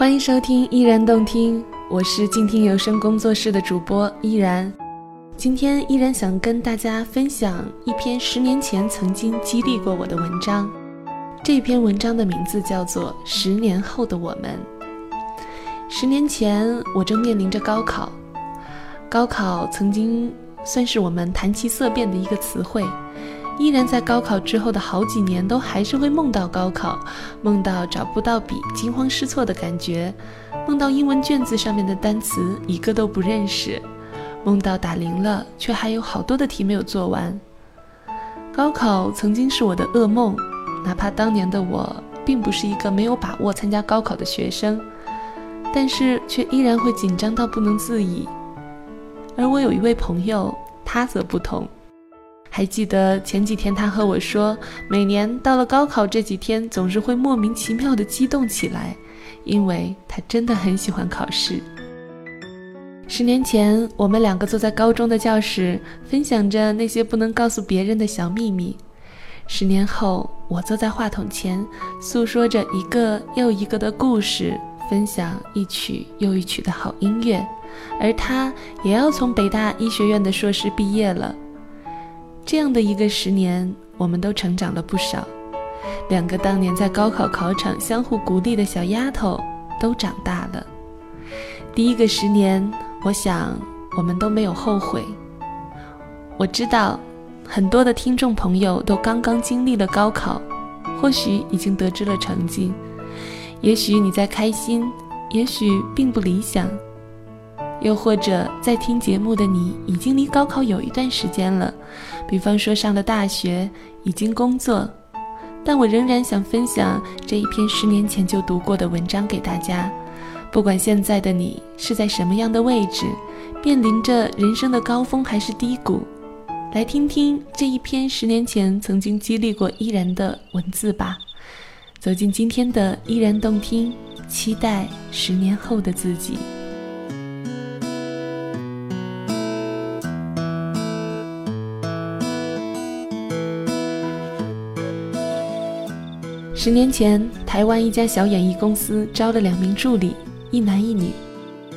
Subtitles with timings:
[0.00, 4.72] 欢迎收听依然动听，我是静听有声工作室的主播依然。
[5.36, 10.70] 今天依然想跟大家分享一篇十年前曾经激励过我的文章。
[11.44, 14.58] 这篇文章的名字叫做《十年后的我们》。
[15.90, 18.10] 十年前，我正面临着高考，
[19.10, 20.32] 高考曾经
[20.64, 22.82] 算是我们谈其色变的一个词汇。
[23.60, 26.98] 依然在高考之后的好几年，都还是会梦到高考，
[27.42, 30.14] 梦到找不到笔、惊慌失措的感觉，
[30.66, 33.78] 梦到英文卷子上面的单词一个都不认识，
[34.44, 37.38] 梦到打铃了却还有好多的题没有做完。
[38.50, 40.34] 高考曾经是我的噩梦，
[40.82, 44.80] 哪怕当年的我并不是一个没有把握参加高考的学生，
[45.74, 48.26] 但是却依然会紧张到不能自已。
[49.36, 51.68] 而我有一位朋友，他则不同。
[52.60, 54.54] 还记得前几天，他和我说，
[54.86, 58.94] 每年到了高考这几天，总是会莫名其妙的激动起来，
[59.44, 61.58] 因为他真的很喜欢考试。
[63.08, 68.76] 十年前，我们两个坐在高中的教室，分享着那些不能告诉别人的小秘密；
[69.46, 71.66] 十年后，我坐在话筒前，
[71.98, 74.52] 诉说着一个又一个的故事，
[74.90, 77.42] 分享一曲又一曲的好音乐，
[77.98, 78.52] 而他
[78.84, 81.34] 也要从北大医学院的硕士毕业了。
[82.50, 85.24] 这样的一个十年，我们都成长了不少。
[86.08, 89.40] 两个当年在高考考场相互鼓励的小丫头
[89.78, 90.66] 都长大了。
[91.76, 92.68] 第一个十年，
[93.04, 93.56] 我想
[93.96, 95.04] 我们都没有后悔。
[96.36, 96.98] 我知道
[97.46, 100.42] 很多的听众朋友都刚刚经历了高考，
[101.00, 102.72] 或许已经得知了成绩，
[103.60, 104.84] 也许你在开心，
[105.30, 106.68] 也许并不理想，
[107.80, 111.72] 又或者在听节目的你已经离高考有一段时间了。
[112.28, 113.68] 比方说上了大学，
[114.04, 114.88] 已经工作，
[115.64, 119.90] 但我仍然想分享这一篇十年前就读过的文章给大家。
[120.52, 123.06] 不管现在的你是在什么样的位置，
[123.64, 126.02] 面临着人生的高峰还是低谷，
[126.74, 131.16] 来听听这一篇十年前曾经激励过依然的文字吧。
[131.98, 133.92] 走进今天的依然动听，
[134.28, 136.38] 期待十年后的自己。
[146.62, 150.14] 十年前，台湾一家小演艺公司招了两名助理，
[150.50, 151.10] 一男一女。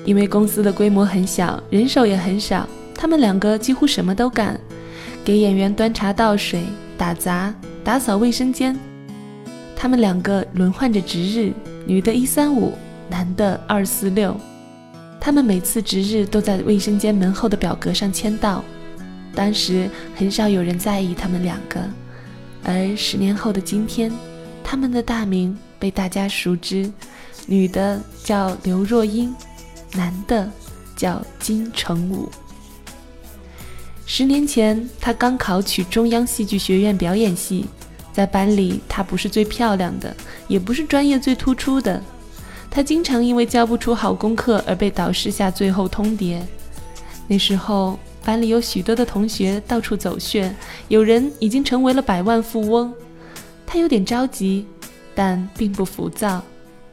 [0.04, 4.60] 因为公司的规模很小，人手也很少，他们两个几乎什么都干，
[5.24, 6.64] 给演员端茶倒水、
[6.98, 8.78] 打杂、打扫卫生间。
[9.74, 11.54] 他们两个轮换着值日，
[11.88, 12.74] 女的一三五，
[13.10, 14.36] 男的二四六。
[15.18, 18.62] 他们每次值日都在卫生间门后的表格上签到。
[19.34, 21.80] 当时很少有人在意他们两个，
[22.66, 24.12] 而十年后的今天。
[24.64, 26.92] 他们的大名被大家熟知，
[27.46, 29.36] 女的叫刘若英，
[29.94, 30.50] 男的
[30.96, 32.30] 叫金城武。
[34.06, 37.66] 十年前，他刚考取中央戏剧学院表演系，
[38.12, 40.16] 在班里她不是最漂亮的，
[40.48, 42.02] 也不是专业最突出的，
[42.70, 46.42] 她经常因为交不出好功课而被导师下最后通牒。
[47.28, 50.54] 那时候，班里有许多的同学到处走穴，
[50.90, 52.94] 有人已经成为了百万富翁。
[53.74, 54.68] 他有点着急，
[55.16, 56.44] 但并不浮躁，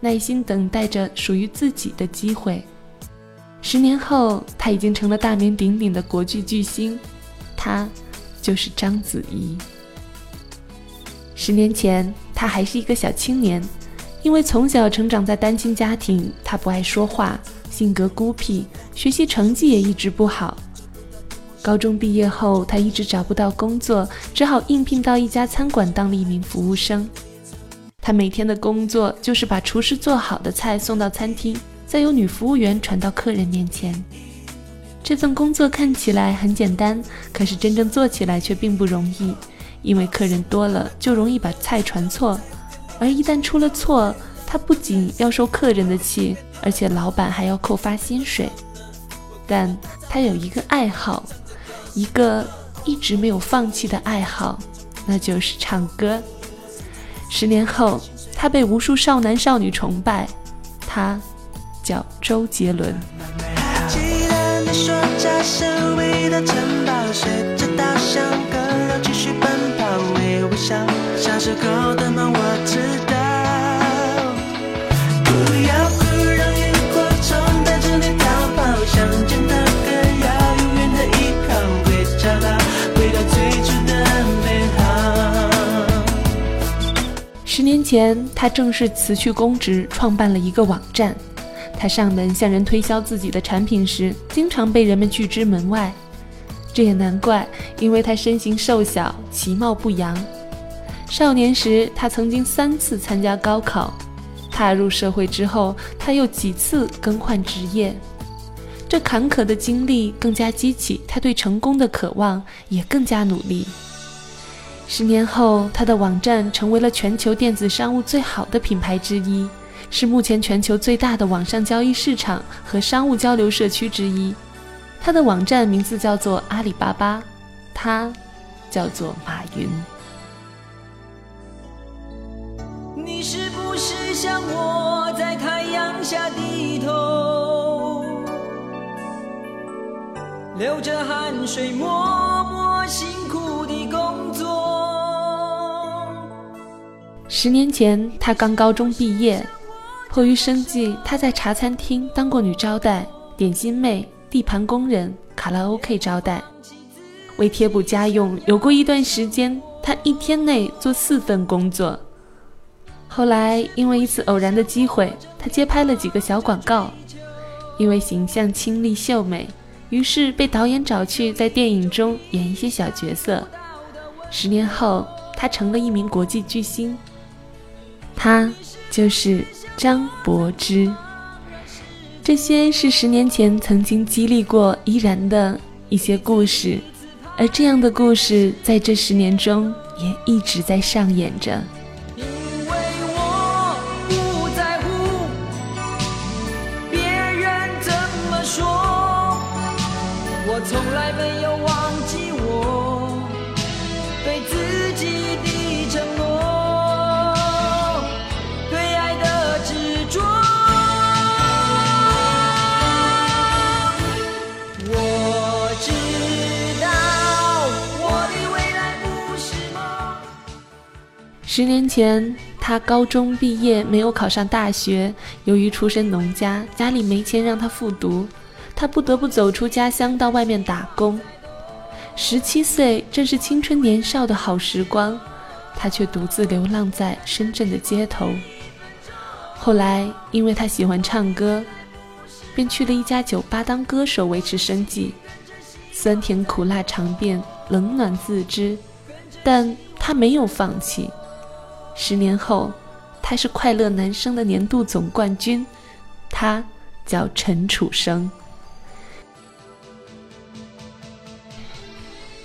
[0.01, 2.65] 耐心等待着属于自己的机会。
[3.61, 6.99] 十年后，他已经成了大名鼎鼎的国剧巨星，
[7.55, 7.87] 他
[8.41, 9.59] 就是章子怡。
[11.35, 13.63] 十年前，他还是一个小青年，
[14.23, 17.39] 因为从小成长在单亲家庭，他不爱说话，
[17.71, 18.65] 性格孤僻，
[18.95, 20.57] 学习成绩也一直不好。
[21.63, 27.09] 高中毕业后，他一直找不到工作，只好应聘到一家餐馆当了一名服务生。
[28.01, 31.55] 他每天的工作就是把厨师做好的菜送到餐厅，
[31.87, 33.95] 再由女服务员传到客人面前。
[35.03, 39.35] 这份工作看起来很简单，可是真正做起来却并不容易，
[39.83, 42.41] 因为客人多了就容易把菜传错，
[42.99, 44.15] 而一旦出了错，
[44.47, 48.49] 他不仅要受客人的气，而且老板还要扣发薪水。
[49.47, 49.77] 但
[50.09, 51.23] 他有一个爱好。
[51.95, 52.47] 一个
[52.85, 54.59] 一直没有放弃的爱好，
[55.07, 56.21] 那就是唱歌。
[57.31, 58.01] 十年后，
[58.35, 60.29] 他被无数少男少女崇拜，
[60.87, 61.21] 他
[61.83, 62.99] 叫周杰伦。
[71.43, 71.55] 是
[71.97, 72.77] 的梦，我知
[73.07, 73.15] 道。
[75.25, 75.31] 不
[75.67, 76.00] 要。
[87.91, 91.13] 前，他正式辞去公职，创办了一个网站。
[91.77, 95.93] 他上门向人推销自己的产品时，经常被人们拒之门外。
[96.73, 97.45] 这也难怪，
[97.81, 100.17] 因为他身形瘦小，其貌不扬。
[101.09, 103.93] 少年时，他曾经三次参加高考；
[104.53, 107.93] 踏入社会之后，他又几次更换职业。
[108.89, 113.67] 这坎坷的经历更加激起他对成功的渴望，也更加努力。
[114.93, 119.49] 十年后，他的网站成为了全球电子商务最好的品牌之一，
[119.89, 124.35] 是目前全球最大的网上交易市场和商务交流社区之一。
[125.01, 127.23] 他的网站名字叫做阿里巴巴，
[127.73, 128.13] 他
[128.69, 129.69] 叫做马云。
[132.97, 138.05] 你是不是像我在太阳下低头，
[140.59, 143.40] 流着汗水默默辛苦
[147.43, 149.43] 十年前，他刚高中毕业，
[150.11, 154.07] 迫于生计，他在茶餐厅当过女招待、点心妹。
[154.29, 156.43] 地盘工人、卡拉 OK 招待，
[157.39, 161.99] 为贴补家用，有过一段时间，他一天内做四份工作。
[163.09, 166.91] 后来因为一次偶然的机会，他接拍了几个小广告，
[167.79, 169.49] 因为形象清丽秀美，
[169.89, 173.49] 于是被导演找去在电影中演一些小角色。
[174.31, 176.95] 十年后，他成了一名国际巨星，
[178.23, 178.53] 他
[178.91, 179.43] 就是
[179.79, 180.93] 张柏芝。
[182.23, 185.59] 这些是十年前曾经激励过依然的
[185.89, 186.79] 一些故事，
[187.39, 191.63] 而这样的故事在这十年中也一直在上演着。
[221.53, 225.13] 十年前，他高中毕业没有考上大学，
[225.43, 228.25] 由于出身农家，家里没钱让他复读，
[228.77, 231.19] 他不得不走出家乡到外面打工。
[232.15, 235.21] 十七岁正是青春年少的好时光，
[235.75, 238.31] 他却独自流浪在深圳的街头。
[239.57, 241.65] 后来，因为他喜欢唱歌，
[242.55, 245.13] 便去了一家酒吧当歌手维持生计，
[245.91, 248.79] 酸甜苦辣尝遍，冷暖自知，
[249.43, 251.11] 但他没有放弃。
[251.95, 252.73] 十年后，
[253.21, 255.65] 他是快乐男声的年度总冠军，
[256.31, 256.65] 他
[257.05, 258.31] 叫陈楚生。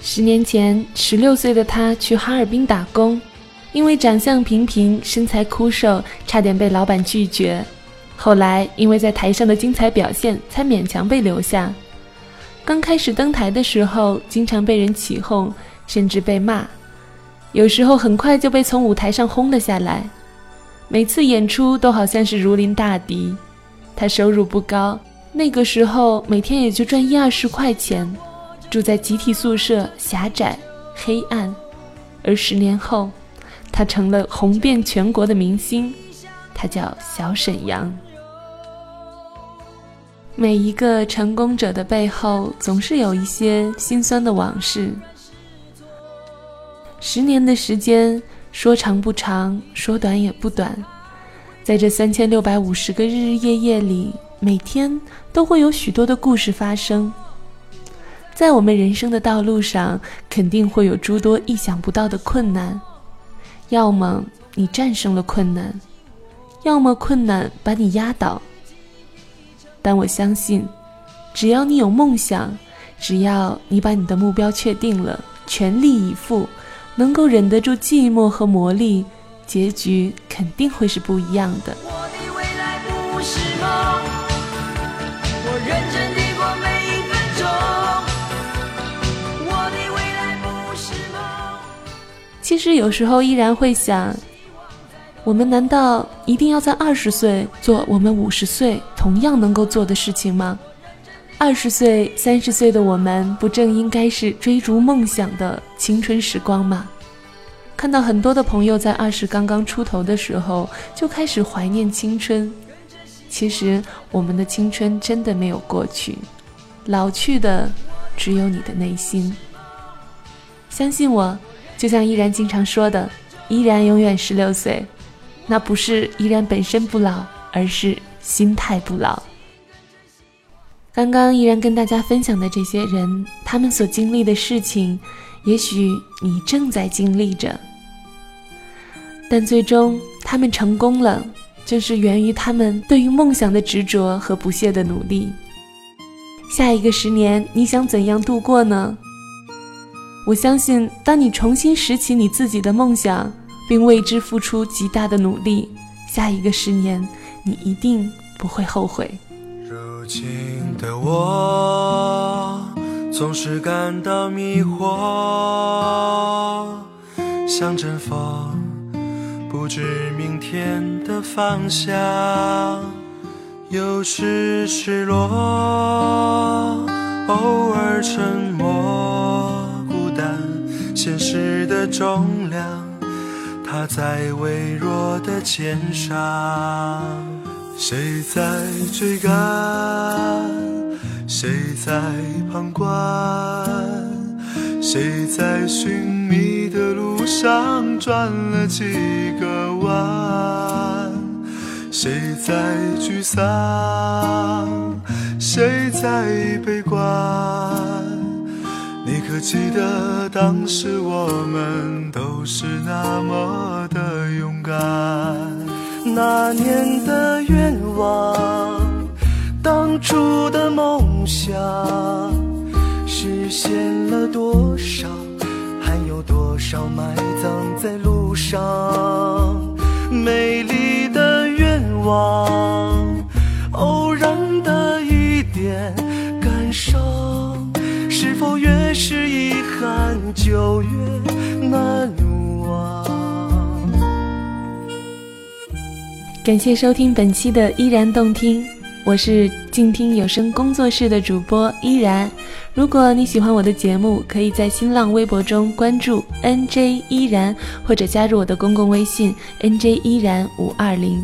[0.02, 3.20] 十年前，十六岁的他去哈尔滨打工，
[3.72, 7.66] 因为长相平平、身材枯瘦，差点被老板拒绝。
[8.16, 11.74] 后来，因为在台上的精彩表现，才勉强被留下。
[12.64, 15.54] 刚开始登台的时候，经常被人起哄，
[15.88, 16.68] 甚至被骂。
[17.56, 20.04] 有时候很快就被从舞台上轰了下来，
[20.90, 23.34] 每次演出都好像是如临大敌。
[23.96, 25.00] 他收入不高，
[25.32, 28.14] 那个时候每天也就赚一二十块钱，
[28.70, 30.60] 住在集体宿舍，狭窄
[30.94, 31.56] 黑暗。
[32.26, 33.10] 而十年后，
[33.72, 35.94] 他成了红遍全国的明星，
[36.54, 37.90] 他叫小沈阳。
[40.36, 44.94] 每一个成功者的背后，总是有一些心酸的往事。
[47.08, 48.20] 十年的时间，
[48.52, 50.76] 说长不长，说短也不短。
[51.64, 55.00] 在这三千六百五十个日日夜夜里，每天
[55.32, 57.14] 都会有许多的故事发生。
[58.34, 62.82] 在我们人生的道路上，肯定会有诸多意想不到的困难。
[63.70, 65.80] 要么你战胜了困难，
[66.64, 68.42] 要么困难把你压倒。
[69.80, 70.68] 但我相信，
[71.36, 72.52] 只要你有梦想，
[73.00, 76.50] 只要你把你的目标确定了，全力以赴。
[76.96, 79.04] 能够忍得住寂寞和磨砺，
[79.46, 81.76] 结局肯定会是不一样的。
[92.42, 94.16] 其实有时候依然会想，
[95.24, 100.58] 我们难道一定要在二十岁做我们五十岁同样能够做的事情吗？
[101.38, 106.90] 二十岁、三十岁的我们，不正应该是追逐梦想的青春时光吗？
[107.76, 112.52] 看到很多的朋友在二十刚刚出头的时候就开始怀念青春，
[113.30, 116.18] 其实我们的青春真的没有过去，
[116.86, 117.70] 老去的
[118.16, 119.36] 只有你的内心。
[120.70, 121.38] 相信我，
[121.78, 123.10] 就像依然经常说的，
[123.50, 124.86] 依然永远十六岁，
[125.48, 129.22] 那不是依然本身不老，而是心态不老。
[130.96, 134.98] 刚刚依然跟大家分享的这些人，他们所经历的事情，
[135.44, 137.60] 也许你正在经历着，
[139.30, 141.22] 但最终他们成功了，
[141.66, 145.28] 正是源于他们对于梦想的执着和不懈的努力。
[146.50, 148.98] 下一个十年，你想怎样度过呢？
[150.26, 153.30] 我相信，当你重新拾起你自己的梦想，
[153.68, 155.68] 并为之付出极大的努力，
[156.10, 157.06] 下一个十年，
[157.44, 158.10] 你一定
[158.40, 159.12] 不会后悔。
[160.06, 162.64] 如今的我
[163.12, 166.68] 总是感到迷惑，
[167.48, 168.56] 像阵风，
[169.50, 171.96] 不知明天的方向，
[173.70, 175.18] 有时失落，
[177.28, 179.68] 偶尔沉默。
[179.90, 180.40] 孤单
[180.96, 182.64] 现实的重量，
[183.66, 187.02] 它在微弱的肩上。
[187.78, 188.42] 谁在
[188.94, 189.32] 追赶？
[191.28, 191.50] 谁
[191.86, 191.92] 在
[192.52, 192.88] 旁观？
[194.82, 198.94] 谁在寻觅的路上转了几
[199.40, 201.12] 个弯？
[201.92, 202.54] 谁在
[203.00, 205.00] 沮丧？
[205.38, 207.04] 谁在悲观？
[209.06, 213.88] 你可记得当时我们都是那么？
[216.16, 218.74] 那年的愿望，
[219.62, 221.54] 当初的梦想，
[223.06, 225.10] 实现了多少？
[225.82, 228.64] 还有多少埋葬在路上？
[230.10, 232.98] 美丽的愿望，
[233.74, 235.94] 偶然的一点
[236.40, 236.98] 感伤。
[238.10, 240.90] 是否越是遗憾就越
[246.46, 248.64] 感谢收听本期的依然动听，
[249.04, 252.30] 我是静听有声工作室的主播依然。
[252.76, 261.20] 如果你喜欢我的节目，可以在新浪微博中关注 NJ 依然，或者加入我的公共微信 NJ 依然五二零。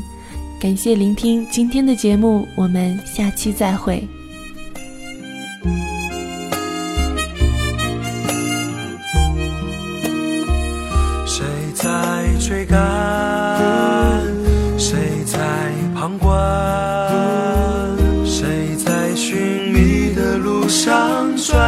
[0.60, 4.04] 感谢聆听今天的节目，我们下期再会。
[11.28, 12.80] 谁在追赶，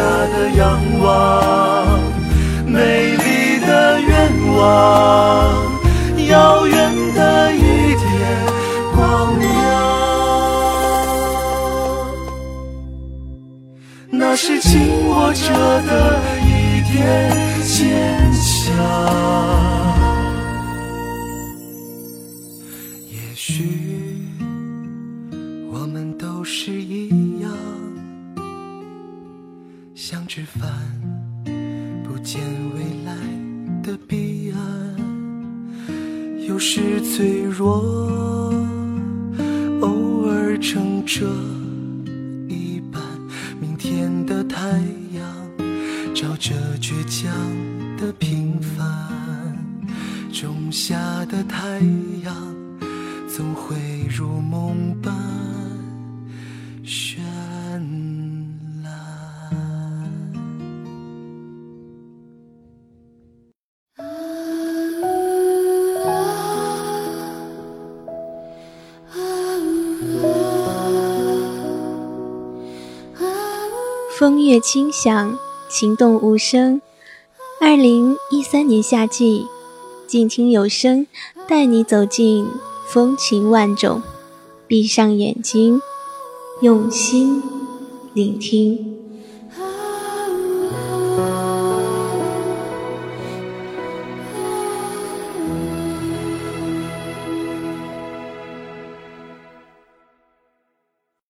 [0.00, 2.00] 家的仰望，
[2.64, 4.10] 美丽的愿
[4.56, 4.58] 望，
[6.26, 6.74] 遥远
[7.14, 7.58] 的一
[7.96, 8.08] 点
[8.96, 9.46] 光亮，
[14.10, 15.52] 那是紧握着
[15.82, 17.30] 的一点
[17.62, 17.78] 坚
[18.32, 19.59] 强。
[44.52, 44.78] 太
[45.12, 47.32] 阳照着倔强
[47.96, 49.56] 的平凡，
[50.32, 51.78] 种下的太
[52.24, 52.34] 阳
[53.28, 53.76] 总会
[54.08, 55.39] 如梦般。
[74.20, 75.38] 风月清响，
[75.70, 76.82] 情动无声。
[77.58, 79.46] 二零一三年夏季，
[80.06, 81.06] 静听有声，
[81.48, 82.46] 带你走进
[82.86, 84.02] 风情万种。
[84.66, 85.80] 闭上眼睛，
[86.60, 87.42] 用心
[88.12, 88.99] 聆听。